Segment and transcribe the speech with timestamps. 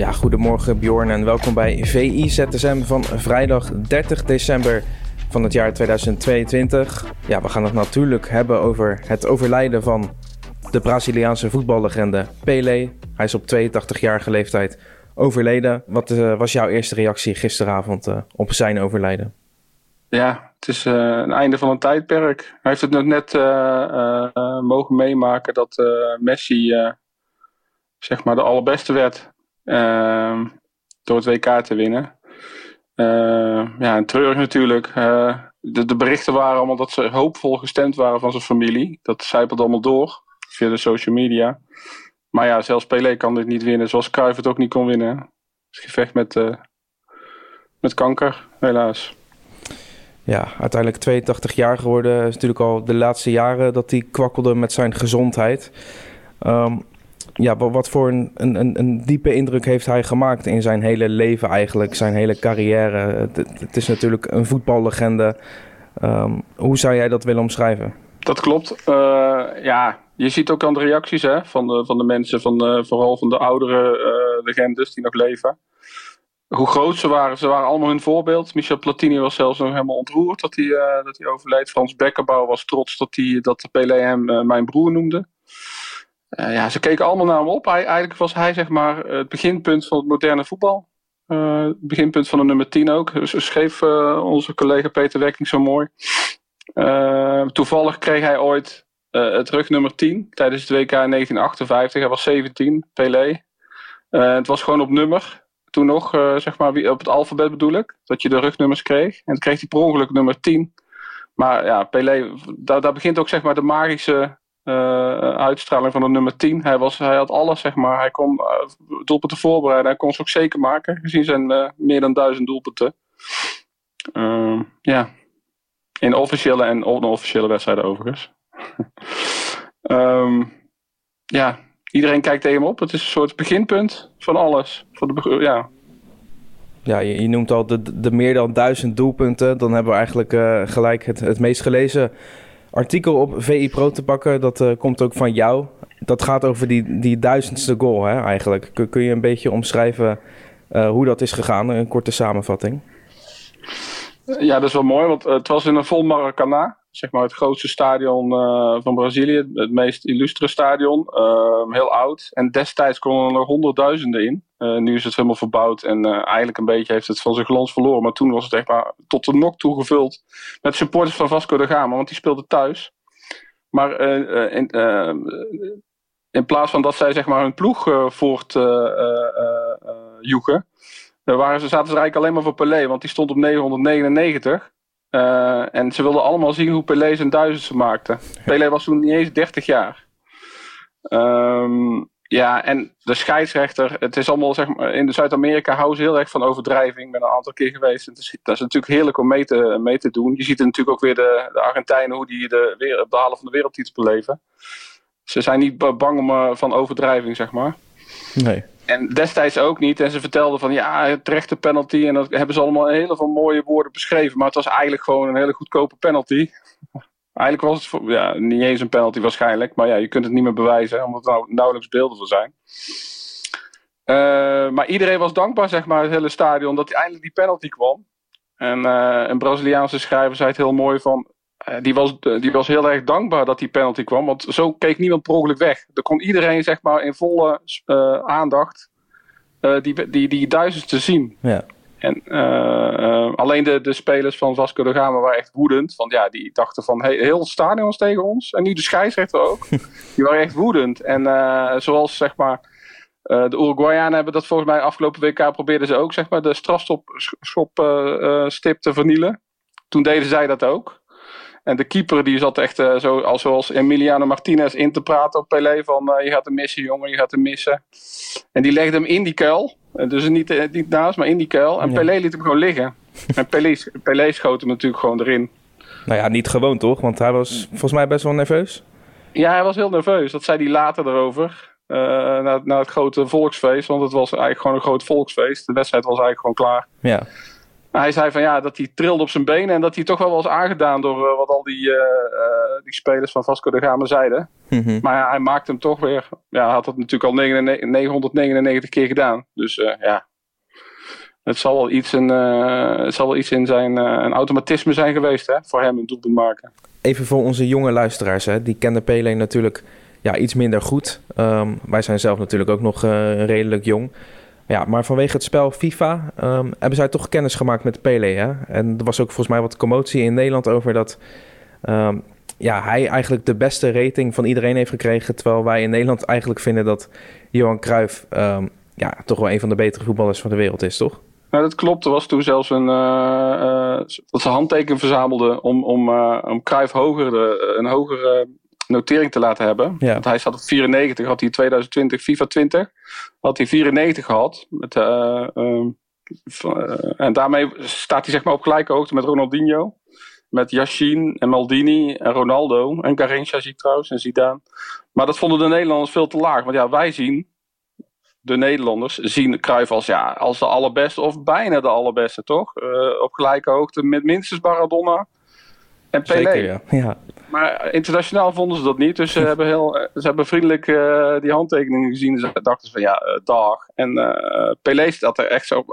[0.00, 4.82] Ja, goedemorgen Bjorn en welkom bij VI ZSM van vrijdag 30 december
[5.28, 7.04] van het jaar 2022.
[7.26, 10.10] Ja, we gaan het natuurlijk hebben over het overlijden van
[10.70, 12.92] de Braziliaanse voetballegende Pelé.
[13.14, 14.78] Hij is op 82-jarige leeftijd
[15.14, 15.82] overleden.
[15.86, 19.34] Wat eh, was jouw eerste reactie gisteravond uh, op zijn overlijden?
[20.08, 22.40] Ja, het is uh, een einde van een tijdperk.
[22.62, 23.32] Hij heeft het net
[24.62, 25.76] mogen meemaken dat
[26.20, 26.74] Messi
[27.98, 29.30] zeg maar de allerbeste werd.
[29.70, 30.46] Ehm,
[31.02, 32.18] door het WK te winnen.
[32.94, 34.86] Ehm, ja, en treurig natuurlijk.
[34.94, 38.98] Eh, de, de, berichten waren allemaal dat ze hoopvol gestemd waren van zijn familie.
[39.02, 41.58] Dat zijpelde allemaal door via de social media.
[42.30, 45.16] Maar ja, zelfs Pelé kan dit niet winnen, zoals Cruijff het ook niet kon winnen.
[45.70, 46.54] Het gevecht met, uh,
[47.80, 49.14] met kanker, helaas.
[50.22, 52.26] Ja, uiteindelijk 82 jaar geworden.
[52.26, 55.72] Is natuurlijk al de laatste jaren dat hij kwakkelde met zijn gezondheid.
[56.46, 56.84] Um,
[57.34, 61.48] ja, wat voor een, een, een, diepe indruk heeft hij gemaakt in zijn hele leven
[61.48, 63.28] eigenlijk, zijn hele carrière.
[63.58, 65.36] Het, is natuurlijk een voetballegende.
[66.02, 67.94] Um, hoe zou jij dat willen omschrijven?
[68.18, 68.70] Dat klopt.
[68.88, 68.94] Uh,
[69.62, 73.16] ja, je ziet ook aan de reacties hè, van, de, van de mensen, van vooral
[73.16, 75.58] van de oudere uh, legendes die nog leven.
[76.48, 78.54] Hoe groot ze waren, ze waren allemaal hun voorbeeld.
[78.54, 81.70] Michel Platini was zelfs nog helemaal ontroerd dat hij, uh, dat hij overleed.
[81.70, 85.26] Frans Beckenbauer was trots dat, hij, dat Pelé hem mijn broer noemde.
[86.30, 87.64] Uh, ja, ze keken allemaal naar hem op.
[87.64, 90.88] Hij, eigenlijk was hij zeg maar het beginpunt van het moderne voetbal.
[91.26, 93.12] Uh, het beginpunt van de nummer 10 ook.
[93.12, 93.82] Dus schreef
[94.22, 95.88] onze collega Peter Wekking zo mooi.
[97.52, 102.00] toevallig kreeg hij ooit het rugnummer 10 tijdens het WK in 1958.
[102.00, 103.42] Hij was 17, Pelé.
[104.10, 105.44] het was gewoon op nummer.
[105.70, 107.96] Toen nog, zeg maar, op het alfabet bedoel ik.
[108.04, 109.16] Dat je de rugnummers kreeg.
[109.16, 110.74] En dan kreeg hij per ongeluk nummer 10.
[111.34, 114.38] Maar ja, Pelé, daar, daar begint ook zeg maar de magische
[115.36, 116.62] uitstraling van de nummer 10.
[116.62, 117.98] Hij, was, hij had alles, zeg maar.
[117.98, 119.86] Hij kon uh, doelpunten voorbereiden.
[119.86, 122.94] Hij kon ze ook zeker maken, gezien zijn meer dan duizend doelpunten.
[124.12, 125.10] Uh, ja.
[126.00, 128.32] In officiële en onofficiële wedstrijden overigens.
[129.82, 130.52] um,
[131.40, 131.58] ja,
[131.90, 132.78] iedereen kijkt tegen hem op.
[132.78, 134.86] Het is een soort beginpunt van alles.
[134.92, 135.68] Van de, ja.
[136.82, 139.58] Ja, je, noemt al de, de meer dan duizend doelpunten.
[139.58, 140.30] Dan hebben we eigenlijk
[140.70, 142.12] gelijk het, het meest gelezen
[142.70, 144.40] artikel op VI Pro te pakken.
[144.40, 145.66] Dat uh, komt ook van jou.
[145.98, 148.70] Dat gaat over die, die duizendste goal hè, eigenlijk.
[148.74, 150.18] Kun, kun je een beetje omschrijven
[150.70, 151.68] uh, hoe dat is gegaan?
[151.68, 152.80] Een korte samenvatting.
[154.38, 156.76] Ja, dat is wel mooi, want het was in een vol Maracanã.
[156.90, 159.50] Zeg maar het grootste stadion uh, van Brazilië.
[159.54, 161.06] Het meest illustre stadion.
[161.70, 162.28] heel oud.
[162.30, 164.44] En destijds konden er honderdduizenden in.
[164.58, 167.72] Uh, nu is het helemaal verbouwd en eigenlijk een beetje heeft het van zijn glans
[167.72, 168.02] verloren.
[168.02, 170.22] Maar toen was het echt maar tot de nok toe gevuld
[170.62, 172.92] met supporters van Vasco da Gama, want die speelden thuis.
[173.68, 174.00] Maar
[174.50, 174.66] in,
[176.30, 180.66] in, plaats van dat zij zeg maar hun ploeg voortjoegen,
[181.24, 184.72] waren ze, zaten ze eigenlijk alleen maar voor Pelé, want die stond op 999.
[185.72, 188.18] En ze wilden allemaal zien hoe Pelé zijn duizendste maakte.
[188.44, 190.06] Pelé was toen niet eens 30 jaar.
[191.08, 196.18] Um, ja, en de scheidsrechter, het is allemaal zeg maar, in Zuid-Amerika houden ze heel
[196.18, 197.06] erg van overdrijving.
[197.06, 198.08] Ik ben een aantal keer geweest.
[198.08, 200.34] En is, dat is natuurlijk heerlijk om mee te, mee te doen.
[200.36, 203.46] Je ziet natuurlijk ook weer de, de Argentijnen, hoe die de, weer, de halen van
[203.46, 204.40] de wereldtitel beleven.
[205.24, 207.76] Ze zijn niet bang om, uh, van overdrijving, zeg maar.
[208.34, 208.64] Nee.
[208.90, 210.00] En destijds ook niet.
[210.00, 212.06] En ze vertelden van ja, terechte penalty.
[212.06, 214.38] En dat hebben ze allemaal hele veel mooie woorden beschreven.
[214.38, 216.50] Maar het was eigenlijk gewoon een hele goedkope penalty.
[217.32, 219.74] Eigenlijk was het ja, niet eens een penalty waarschijnlijk.
[219.74, 222.54] Maar ja, je kunt het niet meer bewijzen, omdat er nou, nauwelijks beelden van zijn.
[224.04, 228.06] Uh, maar iedereen was dankbaar, zeg maar, het hele stadion, dat eindelijk die penalty kwam.
[228.56, 231.26] En uh, een Braziliaanse schrijver zei het heel mooi van...
[231.68, 234.98] Uh, die, was, die was heel erg dankbaar dat die penalty kwam, want zo keek
[234.98, 235.86] niemand per ongeluk weg.
[235.94, 237.60] Er kon iedereen, zeg maar, in volle
[238.26, 238.90] aandacht
[239.82, 241.36] die, die, die duizendste zien.
[241.40, 241.64] Ja.
[242.00, 245.94] En uh, alleen de, de spelers van Vasco da Gama waren echt woedend.
[245.96, 248.50] Want ja, die dachten van hey, heel het stadion was tegen ons.
[248.50, 249.68] En nu de scheidsrechter ook.
[250.14, 251.00] die waren echt woedend.
[251.00, 251.22] En
[251.82, 252.60] zoals zeg maar
[253.22, 257.04] de Uruguayanen hebben dat volgens mij afgelopen WK probeerden ze ook zeg maar de strafstop
[257.74, 259.40] te vernielen.
[259.88, 260.99] Toen deden zij dat ook.
[261.70, 265.40] En de keeper die zat echt uh, zo, als, zoals Emiliano Martinez in te praten
[265.40, 267.82] op Pelé van uh, je gaat hem missen jongen, je gaat hem missen.
[268.52, 269.74] En die legde hem in die kuil.
[269.94, 271.80] Uh, dus niet, niet naast, maar in die kuil.
[271.82, 271.98] En ja.
[271.98, 272.94] Pelé liet hem gewoon liggen.
[273.34, 275.50] En Pelé, Pelé schoot hem natuurlijk gewoon erin.
[276.06, 277.00] Nou ja, niet gewoon toch?
[277.00, 278.82] Want hij was volgens mij best wel nerveus.
[279.32, 280.32] Ja, hij was heel nerveus.
[280.32, 281.68] Dat zei hij later erover.
[281.86, 283.88] Na, na, het grote volksfeest.
[283.88, 285.66] Want het was eigenlijk gewoon een groot volksfeest.
[285.66, 286.86] De wedstrijd was eigenlijk gewoon klaar.
[287.00, 287.26] Ja.
[287.92, 289.74] Hij zei van ja, dat hij trilde op zijn benen.
[289.74, 291.96] En dat hij toch wel was aangedaan door uh, wat al die, uh,
[292.84, 294.48] die spelers van Vasco da Gama zeiden.
[294.68, 294.98] Mm -hmm.
[295.02, 296.28] Maar ja, hij maakte hem toch weer.
[296.48, 299.46] Ja, hij had het natuurlijk al 99, 999 keer gedaan.
[299.54, 300.26] Dus ja,
[301.42, 304.92] het zal wel iets, een, uh, het zal wel iets in zijn uh, een automatisme
[304.92, 306.72] zijn geweest hè, voor hem een doelpunt maken.
[307.00, 309.82] Even voor onze jonge luisteraars, hè, die kennen Pelé natuurlijk
[310.20, 311.20] ja, iets minder goed.
[311.36, 314.10] Um, wij zijn zelf natuurlijk ook nog uh, redelijk jong.
[314.70, 318.26] Ja, maar vanwege het spel FIFA um, hebben zij toch kennis gemaakt met Pelé.
[318.26, 318.52] Hè?
[318.68, 321.18] En er was ook volgens mij wat commotie in Nederland over dat
[321.82, 322.22] um,
[322.56, 325.36] ja, hij eigenlijk de beste rating van iedereen heeft gekregen.
[325.36, 327.08] Terwijl wij in Nederland eigenlijk vinden dat
[327.50, 328.26] Johan Cruijff
[328.94, 331.20] ja, toch wel een van de betere voetballers van de wereld is, toch?
[331.50, 332.04] Nou, dat klopt.
[332.04, 332.88] Er was toen zelfs een.
[332.88, 338.48] Uh, uh, dat ze verzamelden om, om, uh, om Cruijff hoger de, een hogere
[338.90, 339.96] notering te laten hebben.
[339.98, 340.12] Ja.
[340.12, 342.90] Want hij zat op 94, had hij 2020, FIFA 20,
[343.40, 344.66] had hij 94 gehad.
[344.70, 344.94] Met,
[347.16, 349.94] en daarmee staat hij zeg maar op gelijke hoogte met Ronaldinho.
[350.48, 353.00] Met Yashin en Maldini en Ronaldo.
[353.00, 354.60] En Garincha zie ik trouwens en Zidane.
[355.12, 356.64] Maar dat vonden de Nederlanders veel te laag.
[356.64, 357.48] Want ja, wij zien
[358.40, 362.76] de Nederlanders zien Cruijff als, ja, als de allerbeste of bijna de allerbeste, toch?
[362.76, 365.26] Uh, op gelijke hoogte met minstens Maradona
[366.10, 366.52] en Pelé.
[366.52, 366.80] Zeker, ja.
[366.90, 367.18] ja.
[367.50, 369.16] Maar internationaal vonden ze dat niet.
[369.16, 372.38] Dus ze hebben, heel, ze hebben vriendelijk uh, die handtekeningen gezien.
[372.38, 373.86] Ze dachten van ja, uh, dag.
[373.94, 374.38] En
[374.82, 375.84] Pelé staat er echt zo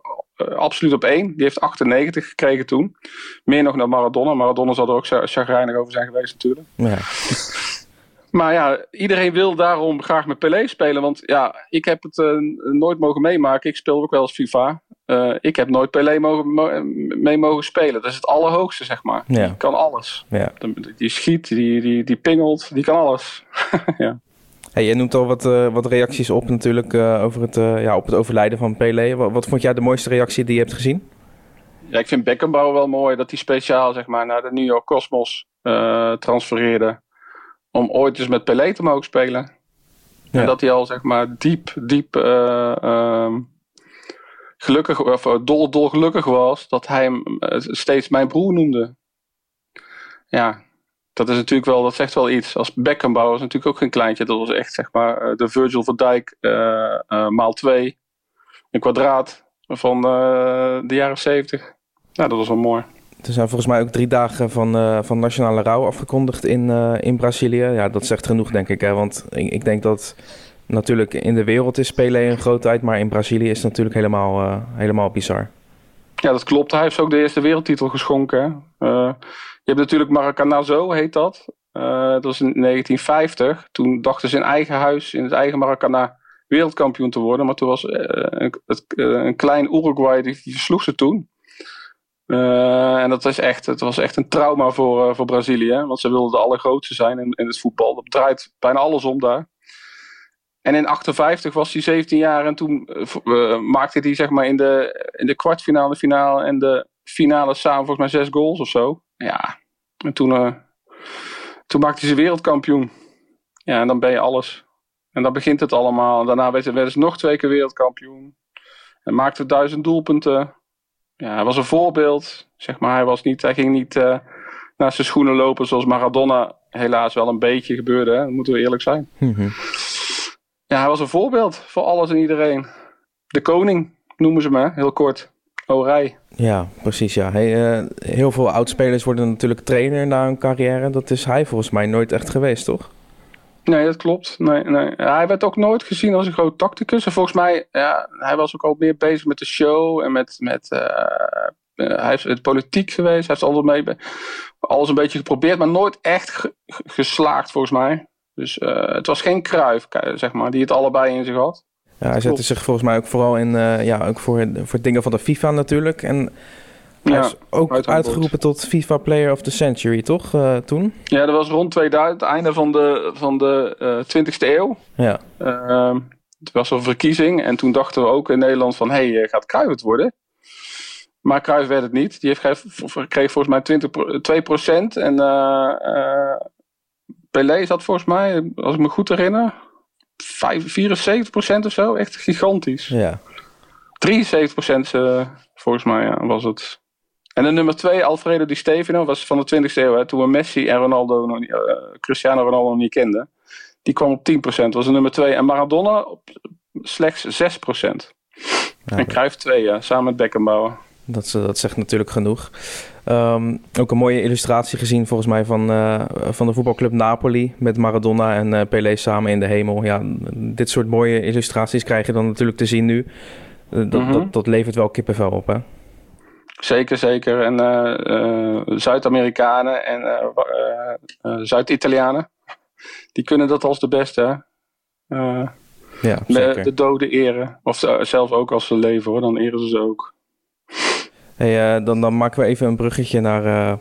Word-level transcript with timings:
absoluut 0.56 0.94
op 0.94 1.04
één. 1.04 1.28
Die 1.36 1.44
heeft 1.44 1.60
98 1.60 2.28
gekregen 2.28 2.66
toen. 2.66 2.96
Meer 3.44 3.64
nog 3.64 3.76
dan 3.78 3.90
Maradona. 3.90 4.34
Maradona 4.34 4.74
zal 4.74 4.88
er 4.88 4.96
ook 4.96 5.08
chagrijnig 5.08 5.76
over 5.76 5.92
zijn 5.92 6.08
geweest 6.08 6.34
natuurlijk. 6.34 6.68
Ja. 6.76 6.98
Maar 8.32 8.54
ja, 8.54 8.86
iedereen 8.92 9.34
wil 9.34 9.56
daarom 9.56 10.04
graag 10.04 10.26
met 10.26 10.40
Pelé 10.40 10.68
spelen. 10.68 11.02
Want 11.02 11.22
ja, 11.26 11.68
ik 11.70 11.86
heb 11.86 12.04
het 12.04 12.18
uh, 12.18 12.38
nooit 12.72 13.00
mogen 13.00 13.22
meemaken. 13.22 13.70
Ik 13.70 13.76
speel 13.76 14.02
ook 14.02 14.12
wel 14.12 14.22
eens 14.22 14.32
FIFA. 14.32 14.82
Uh, 15.08 15.36
ik 15.40 15.56
heb 15.56 15.70
nooit 15.70 15.90
Pelé 15.90 16.20
mogen, 16.20 16.54
mo 16.54 16.84
mee 17.18 17.38
mogen 17.38 17.64
spelen. 17.64 18.02
Dat 18.02 18.06
is 18.06 18.16
het 18.16 18.26
allerhoogste, 18.26 18.86
zeg 18.86 19.04
maar. 19.04 19.24
Ja. 19.28 19.46
Die 19.46 19.58
kan 19.58 19.74
alles. 19.74 20.26
Ja. 20.30 20.52
Die 20.98 21.10
schiet, 21.10 21.48
die, 21.48 21.82
die, 21.82 22.04
die 22.04 22.16
pingelt, 22.16 22.74
die 22.74 22.84
kan 22.84 22.96
alles. 22.96 23.44
ja. 23.98 24.20
Hey, 24.74 24.84
je 24.86 24.96
noemt 24.96 25.14
al 25.14 25.26
wat, 25.26 25.46
uh, 25.46 25.74
wat 25.74 25.86
reacties 25.86 26.30
op 26.30 26.50
natuurlijk 26.50 26.94
over 26.94 27.42
het, 27.42 27.56
ja, 27.56 27.96
op 27.96 28.06
het 28.06 28.16
overlijden 28.16 28.58
van 28.58 28.78
Pelé. 28.78 29.16
Wat, 29.16 29.32
wat, 29.32 29.46
vond 29.46 29.62
jij 29.62 29.74
de 29.74 29.82
mooiste 29.82 30.10
reactie 30.10 30.44
die 30.44 30.54
je 30.54 30.62
hebt 30.62 30.74
gezien? 30.74 31.10
Ja, 31.86 32.00
ik 32.00 32.08
vind 32.08 32.24
Beckenbauer 32.24 32.74
wel 32.74 32.88
mooi. 32.88 33.16
Dat 33.16 33.30
hij 33.30 33.40
speciaal 33.40 33.94
zeg 33.94 34.08
maar, 34.08 34.26
naar 34.26 34.42
de 34.42 34.52
New 34.52 34.66
York 34.66 34.86
Cosmos 34.86 35.48
transfereerde 36.20 37.00
om 37.72 37.90
ooit 37.92 38.20
eens 38.20 38.28
met 38.28 38.44
Pelé 38.44 38.74
te 38.74 38.84
mogen 38.84 39.04
spelen. 39.04 39.52
Ja. 40.32 40.40
En 40.40 40.46
dat 40.46 40.62
hij 40.62 40.72
al 40.72 40.86
zeg 40.86 41.04
maar 41.04 41.36
diep, 41.38 41.74
diep 41.76 42.16
uh, 42.16 43.36
gelukkig, 44.58 45.00
of 45.00 45.22
dol, 45.44 45.70
dol 45.70 45.90
gelukkig 45.90 46.26
was 46.26 46.68
dat 46.68 46.88
hij 46.88 47.04
hem 47.04 47.24
steeds 47.58 48.10
mijn 48.10 48.28
broer 48.28 48.54
noemde. 48.54 48.96
Ja, 50.28 50.62
dat 51.14 51.30
is 51.30 51.36
natuurlijk 51.36 51.70
wel, 51.70 51.84
dat 51.84 51.96
zegt 51.96 52.14
wel 52.14 52.30
iets. 52.30 52.56
Als 52.56 52.74
Beckenbauer 52.74 53.32
was 53.32 53.40
natuurlijk 53.40 53.74
ook 53.74 53.78
geen 53.78 53.90
kleintje. 53.90 54.26
Dat 54.26 54.38
was 54.38 54.52
echt 54.52 54.74
zeg 54.74 54.90
maar 54.92 55.36
de 55.36 55.48
Virgil 55.48 55.84
van 55.84 55.96
Dijk 55.96 56.36
maal 57.30 57.54
twee. 57.54 57.98
Een 58.72 58.80
kwadraat 58.80 59.46
van 59.68 60.02
de 60.02 60.96
jaren 60.96 61.18
zeventig. 61.18 61.74
Ja, 62.12 62.28
dat 62.28 62.38
was 62.38 62.48
wel 62.48 62.58
mooi. 62.58 62.84
Er 63.22 63.34
zijn 63.34 63.48
volgens 63.48 63.70
mij 63.70 63.82
ook 63.82 63.90
drie 63.90 64.08
dagen 64.08 64.50
van, 64.50 65.04
van 65.06 65.20
nationale 65.20 65.62
rouw 65.62 65.86
afgekondigd 65.86 66.46
in, 66.46 66.70
in 67.00 67.18
Brazilië. 67.18 67.64
Ja, 67.64 67.90
dat 67.90 68.06
zegt 68.06 68.26
genoeg, 68.26 68.52
denk 68.52 68.70
ik. 68.70 68.82
Hè? 68.82 68.94
Want 68.94 69.26
ik, 69.30 69.52
ik, 69.52 69.66
denk 69.66 69.84
dat 69.84 70.16
natuurlijk 70.68 71.14
in 71.14 71.36
de 71.36 71.44
wereld 71.44 71.78
is 71.78 71.92
Pelé 71.92 72.30
een 72.30 72.38
grootheid, 72.38 72.82
maar 72.82 73.00
in 73.00 73.10
Brazilië 73.10 73.50
is 73.50 73.58
het 73.58 73.68
natuurlijk 73.68 73.96
helemaal, 73.96 74.42
uh, 74.42 74.58
helemaal 74.74 75.10
bizar. 75.10 75.50
Ja, 76.16 76.32
dat 76.32 76.44
klopt. 76.44 76.72
Hij 76.72 76.82
heeft 76.82 77.00
ook 77.00 77.10
de 77.10 77.18
eerste 77.18 77.42
wereldtitel 77.42 77.90
geschonken. 77.90 78.64
je 78.80 79.16
hebt 79.64 79.80
natuurlijk 79.80 80.10
Maracanazo, 80.10 80.92
heet 80.92 81.14
dat. 81.14 81.46
dat 81.72 82.24
was 82.24 82.42
in 82.42 82.62
1950. 82.62 83.68
Toen 83.72 84.02
dachten 84.02 84.30
ze 84.30 84.36
in 84.36 84.44
eigen 84.44 84.76
huis, 84.76 85.14
in 85.14 85.24
het 85.24 85.32
eigen 85.32 85.60
Maracana, 85.60 86.18
wereldkampioen 86.48 87.10
te 87.10 87.20
worden. 87.20 87.46
Maar 87.46 87.56
toen 87.56 87.68
was 87.68 87.84
een, 87.84 88.54
een 88.96 89.36
klein 89.36 89.76
Uruguay, 89.76 90.22
die, 90.22 90.40
die 90.44 90.54
versloeg 90.54 90.84
ze 90.84 90.96
toen. 90.96 91.30
En 92.28 93.10
dat 93.10 93.24
was 93.24 93.40
echt, 93.40 93.66
het 93.66 93.80
was 93.80 93.98
echt 93.98 94.16
een 94.16 94.30
trauma 94.30 94.70
voor, 94.70 95.16
voor 95.16 95.26
Brazilië. 95.26 95.84
Want 95.86 96.00
ze 96.00 96.10
wilden 96.10 96.32
de 96.32 96.46
allergrootste 96.46 96.94
zijn 96.94 97.20
in, 97.20 97.32
in 97.32 97.48
het 97.48 97.60
voetbal. 97.60 97.96
Dat 97.96 98.12
draait 98.12 98.54
bijna 98.60 98.80
alles 98.80 99.06
om 99.06 99.20
daar. 99.20 99.50
En 100.68 100.76
in 100.76 100.86
58 100.86 101.54
was 101.54 101.74
hij 101.74 101.82
17 101.82 102.18
jaar 102.18 102.46
en 102.46 102.56
toen 102.56 102.90
uh, 103.24 103.60
maakte 103.60 104.00
hij 104.00 104.16
zeg 104.16 104.30
maar 104.30 104.46
in 104.46 104.58
de, 104.58 105.06
in 105.16 105.26
de 105.26 105.36
kwartfinale, 105.36 105.96
finale 105.96 106.44
en 106.44 106.60
de 106.60 106.88
finale 107.04 107.54
samen 107.54 107.86
volgens 107.86 108.12
mij 108.12 108.22
zes 108.22 108.32
goals 108.32 108.60
of 108.60 108.68
zo. 108.68 109.02
Ja, 109.16 109.60
en 109.98 110.14
toen, 110.14 110.58
toen 111.68 111.82
maakte 111.82 112.00
hij 112.00 112.10
ze 112.10 112.16
wereldkampioen. 112.16 112.92
Ja, 113.64 113.82
en 113.82 113.88
dan 113.88 114.00
ben 114.00 114.12
je 114.12 114.20
alles. 114.20 114.66
En 115.12 115.24
dan 115.24 115.34
begint 115.34 115.60
het 115.60 115.74
allemaal. 115.74 116.26
Daarna 116.26 116.52
werden 116.52 116.92
ze 116.92 117.00
nog 117.00 117.18
twee 117.18 117.38
keer 117.38 117.50
wereldkampioen. 117.50 118.36
En 119.04 119.16
maakte 119.16 119.46
duizend 119.46 119.84
doelpunten 119.84 120.56
ja, 121.16 121.34
hij 121.36 121.44
was 121.44 121.58
een 121.58 121.64
voorbeeld. 121.64 122.48
Zeg 122.58 122.80
maar, 122.80 122.96
hij, 122.96 123.06
was 123.06 123.24
niet, 123.24 123.42
hij 123.42 123.54
ging 123.54 123.72
niet 123.72 123.94
naar 124.78 124.92
zijn 124.92 125.08
schoenen 125.08 125.36
lopen 125.36 125.68
zoals 125.68 125.86
Maradona 125.86 126.56
helaas 126.70 127.14
wel 127.14 127.28
een 127.28 127.40
beetje 127.40 127.76
gebeurde. 127.76 128.12
Hè? 128.12 128.30
Moeten 128.30 128.54
we 128.54 128.60
eerlijk 128.60 128.82
zijn. 128.82 129.10
Mm. 129.18 129.52
Ja, 130.68 130.80
hij 130.80 130.88
was 130.88 131.00
een 131.00 131.08
voorbeeld 131.08 131.56
voor 131.56 131.84
alles 131.84 132.10
en 132.10 132.18
iedereen. 132.18 132.66
De 133.28 133.42
koning 133.42 133.92
noemen 134.18 134.42
ze 134.42 134.50
me, 134.50 134.72
heel 134.74 134.92
kort. 134.92 135.32
Orij. 135.66 136.18
Ja, 136.36 136.68
precies. 136.82 137.14
Ja. 137.14 137.32
Hey, 137.32 137.80
uh, 137.80 137.86
heel 137.96 138.32
veel 138.32 138.50
oudspelers 138.50 139.04
worden 139.04 139.30
natuurlijk 139.30 139.60
trainer 139.60 140.08
na 140.08 140.26
hun 140.26 140.38
carrière. 140.38 140.90
Dat 140.90 141.10
is 141.10 141.26
hij 141.26 141.46
volgens 141.46 141.70
mij 141.70 141.86
nooit 141.86 142.12
echt 142.12 142.30
geweest, 142.30 142.66
toch? 142.66 142.90
Nee, 143.64 143.86
dat 143.86 143.96
klopt. 143.96 144.36
Nee, 144.40 144.64
nee. 144.64 144.94
Hij 144.96 145.28
werd 145.28 145.44
ook 145.44 145.56
nooit 145.56 145.84
gezien 145.84 146.14
als 146.14 146.26
een 146.26 146.34
groot 146.34 146.58
tacticus. 146.58 147.06
En 147.06 147.12
volgens 147.12 147.36
mij, 147.36 147.68
ja, 147.72 148.10
hij 148.10 148.36
was 148.36 148.56
ook 148.56 148.64
al 148.64 148.76
meer 148.80 148.98
bezig 148.98 149.26
met 149.26 149.38
de 149.38 149.46
show 149.46 150.00
en 150.00 150.12
met, 150.12 150.36
met 150.40 150.68
uh, 150.70 150.80
uh, 151.76 152.02
hij 152.02 152.14
is 152.14 152.26
in 152.26 152.42
politiek 152.42 152.92
geweest. 152.92 153.28
Hij 153.28 153.36
heeft 153.40 153.56
altijd 153.56 153.86
mee, 153.86 153.96
alles 154.60 154.90
een 154.90 154.96
beetje 154.96 155.18
geprobeerd, 155.18 155.58
maar 155.58 155.68
nooit 155.68 155.98
echt 156.02 156.30
ge 156.30 156.54
geslaagd 156.86 157.52
volgens 157.52 157.74
mij. 157.74 158.08
Dus 158.38 158.58
uh, 158.58 158.88
het 158.88 159.08
was 159.08 159.22
geen 159.22 159.42
kruif, 159.42 159.88
zeg 160.16 160.32
maar, 160.32 160.52
die 160.52 160.62
het 160.62 160.72
allebei 160.72 161.16
in 161.16 161.26
zich 161.26 161.36
had. 161.36 161.66
Ja, 162.00 162.10
hij 162.10 162.22
zette 162.22 162.44
zich 162.44 162.64
volgens 162.64 162.86
mij 162.86 162.98
ook 162.98 163.06
vooral 163.06 163.38
in, 163.38 163.52
ja, 163.84 164.08
ook 164.08 164.20
voor, 164.20 164.48
voor 164.64 164.82
dingen 164.82 165.04
van 165.04 165.12
de 165.12 165.20
FIFA 165.20 165.52
natuurlijk. 165.52 166.04
En 166.04 166.30
hij 167.02 167.14
Ja, 167.14 167.26
is 167.26 167.36
ook 167.50 167.86
uitgeroepen 167.88 168.40
tot 168.40 168.66
FIFA 168.66 168.98
Player 168.98 169.32
of 169.32 169.42
the 169.42 169.52
Century, 169.52 170.02
toch? 170.02 170.34
eh, 170.34 170.58
toen? 170.58 170.94
Ja, 171.04 171.26
dat 171.26 171.36
was 171.36 171.50
rond 171.50 171.72
2000, 171.72 172.22
het 172.22 172.30
einde 172.30 172.54
van 172.54 172.72
de, 172.72 173.12
van 173.14 173.38
de 173.38 173.76
eh 173.80 174.24
20e 174.26 174.38
eeuw. 174.40 174.78
Ja. 174.96 175.20
Ehm, 175.38 176.00
het 176.40 176.52
was 176.52 176.72
een 176.72 176.84
verkiezing 176.84 177.44
en 177.44 177.56
toen 177.56 177.72
dachten 177.72 178.02
we 178.02 178.08
ook 178.08 178.30
in 178.30 178.40
Nederland 178.40 178.76
van, 178.76 178.90
hé, 178.92 179.12
hey, 179.14 179.28
gaat 179.28 179.46
Cruijff 179.46 179.70
het 179.70 179.82
worden? 179.82 180.14
Maar 181.22 181.42
Cruijff 181.42 181.68
werd 181.68 181.82
het 181.84 181.92
niet. 181.94 182.22
Die 182.22 182.30
heeft, 182.30 182.66
kreeg, 183.08 183.32
volgens 183.32 183.48
mij 183.56 183.62
20, 183.62 183.90
pro- 183.90 184.20
2% 184.20 184.98
en 184.98 185.20
eh 185.20 185.76
eh 185.80 186.42
Pelé 187.38 187.66
zat 187.66 187.84
volgens 187.84 188.06
mij, 188.06 188.52
als 188.56 188.74
ik 188.74 188.80
me 188.80 188.90
goed 188.90 189.10
herinner, 189.10 189.54
5, 190.24 190.74
74% 191.62 191.66
of 191.66 191.72
zo. 191.72 191.96
Echt 191.96 192.16
gigantisch. 192.16 192.88
Ja. 192.88 193.20
73% 194.08 194.92
eh, 194.92 195.28
volgens 195.56 195.84
mij 195.84 196.04
ja, 196.04 196.26
was 196.26 196.44
het. 196.44 196.82
En 197.34 197.44
de 197.44 197.52
nummer 197.52 197.76
2, 197.76 198.06
Alfredo 198.06 198.46
Di 198.46 198.56
Stefano, 198.56 199.06
was 199.06 199.26
van 199.26 199.38
de 199.46 199.70
20e 199.70 199.74
eeuw. 199.74 199.96
Hè, 199.96 200.06
toen 200.06 200.20
we 200.20 200.28
Messi 200.28 200.68
en 200.68 200.78
Ronaldo 200.78 201.26
nog 201.26 201.40
niet, 201.40 201.50
uh, 201.50 201.58
Cristiano 202.00 202.44
Ronaldo 202.44 202.70
nog 202.70 202.78
niet 202.78 202.94
kenden. 202.94 203.30
Die 203.82 203.94
kwam 203.94 204.12
op 204.12 204.30
10%, 204.32 204.68
was 204.70 204.86
de 204.86 204.92
nummer 204.92 205.12
2. 205.12 205.34
En 205.34 205.46
Maradona 205.46 206.02
op 206.02 206.22
slechts 206.82 207.42
6%. 207.42 208.14
Ja, 208.86 208.98
en 208.98 209.08
Cruijff 209.08 209.36
2, 209.36 209.64
ja, 209.64 209.82
samen 209.82 210.04
met 210.04 210.16
Beckenbauer. 210.16 210.78
Dat, 211.10 211.32
dat 211.32 211.58
zegt 211.58 211.78
natuurlijk 211.78 212.10
genoeg. 212.10 212.52
Um, 213.06 213.62
ook 213.80 213.92
een 213.92 213.98
mooie 213.98 214.22
illustratie 214.22 214.78
gezien 214.78 215.08
volgens 215.08 215.30
mij 215.30 215.46
van, 215.46 215.72
uh, 215.72 216.06
van 216.10 216.48
de 216.48 216.54
voetbalclub 216.54 216.92
Napoli 216.92 217.54
met 217.58 217.78
Maradona 217.78 218.36
en 218.36 218.54
uh, 218.54 218.62
Pelé 218.70 218.96
samen 218.96 219.32
in 219.32 219.40
de 219.40 219.46
hemel. 219.46 219.84
Ja, 219.84 220.02
dit 220.34 220.70
soort 220.70 220.88
mooie 220.88 221.22
illustraties 221.22 221.84
krijg 221.84 222.06
je 222.06 222.12
dan 222.12 222.28
natuurlijk 222.28 222.58
te 222.58 222.66
zien 222.66 222.86
nu. 222.86 223.06
Uh, 223.70 223.92
dat, 223.92 224.02
mm 224.02 224.06
-hmm. 224.06 224.12
dat, 224.12 224.34
dat, 224.34 224.48
levert 224.48 224.76
wel 224.76 224.90
kippenvel 224.90 225.30
op, 225.30 225.48
hè? 225.48 225.56
Zeker, 226.60 226.98
zeker. 226.98 227.42
En 227.42 228.80
Zuid-Amerikanen 228.80 229.86
en 229.86 230.32
Zuid-Italianen, 231.46 232.30
die 233.12 233.24
kunnen 233.24 233.48
dat 233.48 233.64
als 233.64 233.80
de 233.80 233.88
beste. 233.88 234.46
ja, 236.02 236.20
zeker. 236.28 236.64
De 236.64 236.74
doden 236.74 237.10
eren. 237.10 237.60
Of 237.64 237.84
zelf 238.02 238.32
ook 238.32 238.52
als 238.52 238.68
ze 238.68 238.76
leven 238.76 239.12
hoor, 239.12 239.22
dan 239.22 239.38
eren 239.38 239.60
ze 239.60 239.68
ze 239.68 239.80
ook. 239.80 240.16
Hey, 241.38 241.78
uh, 241.78 241.86
dan, 241.86 242.02
dan 242.02 242.18
maken 242.18 242.42
we 242.42 242.46
even 242.46 242.68
een 242.68 242.76
bruggetje 242.76 243.20
naar, 243.20 243.46
uh, 243.46 243.74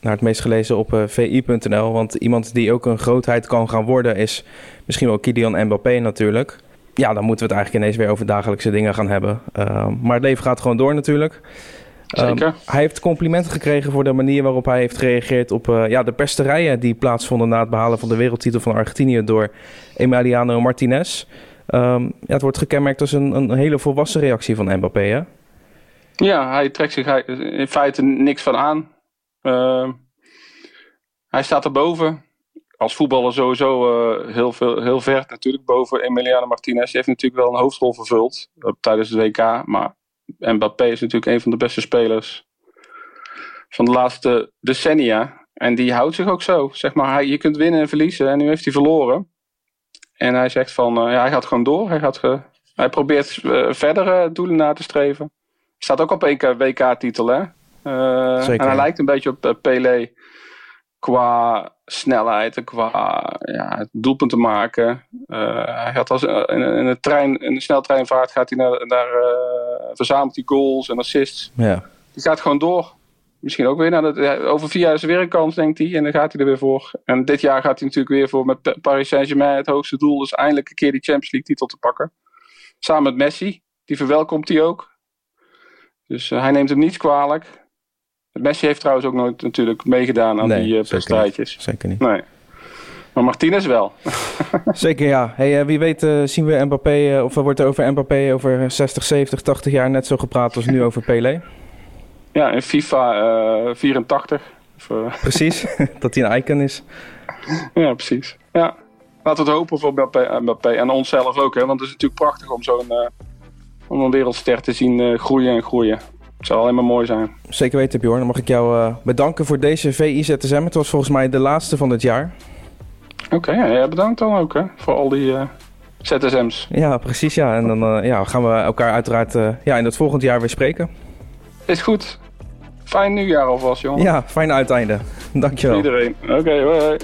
naar 0.00 0.12
het 0.12 0.20
meest 0.20 0.40
gelezen 0.40 0.76
op 0.76 0.92
uh, 0.92 1.02
vi.nl. 1.06 1.92
Want 1.92 2.14
iemand 2.14 2.54
die 2.54 2.72
ook 2.72 2.86
een 2.86 2.98
grootheid 2.98 3.46
kan 3.46 3.68
gaan 3.68 3.84
worden 3.84 4.16
is 4.16 4.44
misschien 4.84 5.08
wel 5.08 5.18
Kylian 5.18 5.64
Mbappé 5.64 5.98
natuurlijk. 5.98 6.58
Ja, 6.94 7.14
dan 7.14 7.24
moeten 7.24 7.46
we 7.46 7.52
het 7.52 7.62
eigenlijk 7.62 7.74
ineens 7.74 7.96
weer 7.96 8.12
over 8.12 8.26
dagelijkse 8.26 8.70
dingen 8.70 8.94
gaan 8.94 9.08
hebben. 9.08 9.40
maar 10.02 10.14
het 10.14 10.22
leven 10.22 10.42
gaat 10.42 10.60
gewoon 10.60 10.76
door 10.76 10.94
natuurlijk. 10.94 11.40
Zeker. 12.06 12.46
Um, 12.46 12.54
hij 12.64 12.80
heeft 12.80 13.00
complimenten 13.00 13.50
gekregen 13.50 13.92
voor 13.92 14.04
de 14.04 14.12
manier 14.12 14.42
waarop 14.42 14.64
hij 14.64 14.78
heeft 14.78 14.98
gereageerd 14.98 15.50
op 15.50 15.66
ja, 15.66 16.02
de 16.02 16.12
pesterijen 16.12 16.80
die 16.80 16.94
plaatsvonden 16.94 17.48
na 17.48 17.60
het 17.60 17.70
behalen 17.70 17.98
van 17.98 18.08
de 18.08 18.16
wereldtitel 18.16 18.60
van 18.60 18.74
Argentinië 18.74 19.24
door 19.24 19.50
Emiliano 19.96 20.60
Martinez. 20.60 21.26
Um, 21.68 22.02
ja, 22.02 22.32
het 22.32 22.42
wordt 22.42 22.58
gekenmerkt 22.58 23.00
als 23.00 23.12
een, 23.12 23.34
een 23.34 23.50
hele 23.50 23.78
volwassen 23.78 24.20
reactie 24.20 24.56
van 24.56 24.76
Mbappé, 24.76 25.00
hè? 25.00 25.20
Ja, 26.24 26.50
hij 26.50 26.70
trekt 26.70 26.92
zich 26.92 27.26
in 27.26 27.68
feite 27.68 28.02
niks 28.02 28.42
van 28.42 28.56
aan. 28.56 28.94
Uh, 29.42 29.92
hij 31.28 31.42
staat 31.42 31.64
erboven. 31.64 32.24
Als 32.76 32.94
voetballer 32.94 33.32
sowieso 33.32 33.70
uh, 34.20 34.34
heel, 34.34 34.52
veel, 34.52 34.82
heel 34.82 35.00
ver 35.00 35.24
natuurlijk 35.28 35.64
boven 35.64 36.00
Emiliano 36.00 36.46
Martinez. 36.46 36.84
Die 36.84 36.96
heeft 36.96 37.06
natuurlijk 37.06 37.42
wel 37.42 37.52
een 37.52 37.60
hoofdrol 37.60 37.94
vervuld 37.94 38.50
uh, 38.54 38.72
tijdens 38.80 39.10
het 39.10 39.18
WK. 39.18 39.66
Maar 39.66 39.96
Mbappé 40.38 40.86
is 40.86 41.00
natuurlijk 41.00 41.32
een 41.32 41.40
van 41.40 41.50
de 41.50 41.56
beste 41.56 41.80
spelers 41.80 42.46
van 43.68 43.84
de 43.84 43.90
laatste 43.90 44.52
decennia. 44.60 45.46
En 45.52 45.74
die 45.74 45.92
houdt 45.92 46.14
zich 46.14 46.28
ook 46.28 46.42
zo. 46.42 46.68
Zeg 46.72 46.94
maar, 46.94 47.12
hij, 47.12 47.26
je 47.26 47.38
kunt 47.38 47.56
winnen 47.56 47.80
en 47.80 47.88
verliezen. 47.88 48.28
En 48.28 48.38
nu 48.38 48.46
heeft 48.46 48.64
hij 48.64 48.72
verloren. 48.72 49.32
En 50.12 50.34
hij 50.34 50.48
zegt 50.48 50.72
van, 50.72 51.06
uh, 51.06 51.12
ja, 51.12 51.20
hij 51.20 51.30
gaat 51.30 51.46
gewoon 51.46 51.64
door. 51.64 51.88
Hij, 51.88 51.98
gaat 51.98 52.20
hij 52.74 52.88
probeert 52.88 53.38
verder 53.70 54.32
doelen 54.32 54.56
na 54.56 54.72
te 54.72 54.82
streven. 54.82 55.32
Staat 55.78 56.00
ook 56.00 56.10
op 56.10 56.22
een 56.22 56.56
WK-titel, 56.58 57.26
hè? 57.26 57.42
Uh, 57.84 58.48
en 58.48 58.66
hij 58.66 58.76
lijkt 58.76 58.98
een 58.98 59.04
beetje 59.04 59.30
op 59.30 59.46
uh, 59.46 59.52
Pelé 59.62 60.10
qua 60.98 61.72
snelheid 61.84 62.56
en 62.56 62.64
qua 62.64 62.90
ja, 63.38 63.86
doelpunten 63.92 64.40
maken. 64.40 65.04
Uh, 65.26 65.64
hij 65.64 65.92
gaat 65.92 66.10
als 66.10 66.22
in, 66.22 66.62
in, 66.62 66.86
een 66.86 67.00
trein, 67.00 67.36
in 67.36 67.54
een 67.54 67.60
sneltreinvaart 67.60 68.30
gaat 68.30 68.50
hij 68.50 68.58
naar, 68.58 68.86
naar 68.86 69.06
verzamelt 69.92 70.34
hij 70.34 70.44
goals 70.46 70.88
en 70.88 70.98
assists. 70.98 71.52
Ja. 71.54 71.84
Die 72.12 72.22
gaat 72.22 72.40
gewoon 72.40 72.58
door. 72.58 72.96
Misschien 73.38 73.66
ook 73.66 73.78
weer 73.78 73.90
naar 73.90 74.14
de, 74.14 74.38
over 74.44 74.68
vier 74.68 74.82
jaar 74.82 74.94
is 74.94 75.02
er 75.02 75.08
weer 75.08 75.20
een 75.20 75.28
kans, 75.28 75.54
denkt 75.54 75.78
hij. 75.78 75.94
En 75.94 76.02
dan 76.02 76.12
gaat 76.12 76.32
hij 76.32 76.40
er 76.40 76.46
weer 76.46 76.58
voor. 76.58 76.90
En 77.04 77.24
dit 77.24 77.40
jaar 77.40 77.62
gaat 77.62 77.78
hij 77.78 77.88
natuurlijk 77.88 78.14
weer 78.14 78.28
voor 78.28 78.44
met 78.44 78.76
Paris 78.80 79.08
Saint-Germain. 79.08 79.56
Het 79.56 79.66
hoogste 79.66 79.96
doel 79.96 80.22
is 80.22 80.32
eindelijk 80.32 80.68
een 80.68 80.74
keer 80.74 80.92
die 80.92 81.00
Champions 81.00 81.32
League 81.32 81.48
titel 81.48 81.66
te 81.66 81.76
pakken. 81.76 82.12
Samen 82.78 83.02
met 83.02 83.16
Messi. 83.16 83.60
Die 83.84 83.96
verwelkomt 83.96 84.48
hij 84.48 84.62
ook. 84.62 84.97
Dus 86.08 86.30
uh, 86.30 86.40
hij 86.40 86.50
neemt 86.50 86.68
hem 86.68 86.78
niet 86.78 86.96
kwalijk. 86.96 87.44
Messi 88.32 88.66
heeft 88.66 88.80
trouwens 88.80 89.06
ook 89.06 89.14
nooit 89.14 89.42
natuurlijk 89.42 89.84
meegedaan 89.84 90.40
aan 90.40 90.48
nee, 90.48 90.62
die 90.62 90.74
uh, 90.74 91.00
strijdjes. 91.00 91.56
Zeker 91.60 91.88
niet. 91.88 91.98
Nee. 91.98 92.20
Maar 93.12 93.24
Martinez 93.24 93.66
wel. 93.66 93.92
zeker 94.72 95.06
ja. 95.06 95.32
Hey, 95.36 95.60
uh, 95.60 95.66
wie 95.66 95.78
weet 95.78 96.00
zien 96.24 96.44
we 96.44 96.64
Mbappé, 96.64 97.22
of 97.22 97.36
er 97.36 97.42
wordt 97.42 97.60
er 97.60 97.66
over 97.66 97.92
Mbappé 97.92 98.30
over 98.32 98.70
60, 98.70 99.04
70, 99.04 99.40
80 99.40 99.72
jaar 99.72 99.90
net 99.90 100.06
zo 100.06 100.16
gepraat 100.16 100.56
als 100.56 100.66
nu 100.66 100.82
over 100.82 101.02
Pelé. 101.02 101.42
Ja, 102.32 102.50
in 102.50 102.62
FIFA 102.62 103.74
84. 103.74 104.42
Of, 104.76 104.90
precies, 105.20 105.66
dat 105.98 106.14
hij 106.14 106.24
een 106.24 106.36
icon 106.36 106.60
is. 106.60 106.82
Ja, 107.74 107.94
precies. 107.94 108.36
Ja. 108.52 108.76
Laten 109.22 109.44
we 109.44 109.50
het 109.50 109.58
hopen 109.58 109.78
voor 109.78 109.92
Mbappé, 109.92 110.40
Mbappé 110.40 110.70
en 110.70 110.90
onszelf 110.90 111.38
ook. 111.38 111.54
Hè? 111.54 111.66
Want 111.66 111.80
het 111.80 111.88
is 111.88 111.94
natuurlijk 111.94 112.20
prachtig 112.20 112.50
om 112.50 112.62
zo'n 112.62 112.92
om 113.88 114.00
een 114.00 114.10
wereldster 114.10 114.60
te 114.60 114.72
zien 114.72 114.98
uh, 114.98 115.18
groeien 115.18 115.54
en 115.54 115.62
groeien. 115.62 115.98
Het 116.36 116.46
zou 116.46 116.60
alleen 116.60 116.74
maar 116.74 116.84
mooi 116.84 117.06
zijn. 117.06 117.30
Zeker 117.48 117.78
weten, 117.78 118.00
Bjorn. 118.00 118.18
Dan 118.18 118.26
mag 118.26 118.36
ik 118.36 118.48
jou 118.48 118.76
uh, 118.76 118.96
bedanken 119.02 119.44
voor 119.44 119.58
deze 119.58 119.92
VI-ZSM. 119.92 120.64
Het 120.64 120.74
was 120.74 120.88
volgens 120.88 121.10
mij 121.10 121.28
de 121.28 121.38
laatste 121.38 121.76
van 121.76 121.90
het 121.90 122.02
jaar. 122.02 122.34
Oké, 123.24 123.34
okay, 123.34 123.72
ja, 123.72 123.88
bedankt 123.88 124.18
dan 124.18 124.34
ook 124.34 124.54
hè, 124.54 124.62
voor 124.76 124.94
al 124.94 125.08
die 125.08 125.30
uh, 125.30 125.42
ZSM's. 126.02 126.68
Ja, 126.70 126.98
precies. 126.98 127.34
Ja. 127.34 127.56
En 127.56 127.66
dan 127.66 128.04
ja, 128.04 128.24
gaan 128.24 128.42
we 128.42 128.50
elkaar 128.50 128.92
uiteraard 128.92 129.32
ja, 129.64 129.76
in 129.76 129.84
het 129.84 129.96
volgend 129.96 130.22
jaar 130.22 130.40
weer 130.40 130.48
spreken. 130.48 130.88
Is 131.64 131.82
goed. 131.82 132.18
Fijn 132.84 133.14
nieuwjaar 133.14 133.46
alvast, 133.46 133.82
jongen. 133.82 134.02
Ja, 134.02 134.22
fijn 134.26 134.52
uiteinde. 134.52 134.98
Dankjewel. 135.32 135.76
Iedereen. 135.76 136.14
Oké, 136.22 136.32
okay, 136.32 136.62
hoi. 136.62 136.96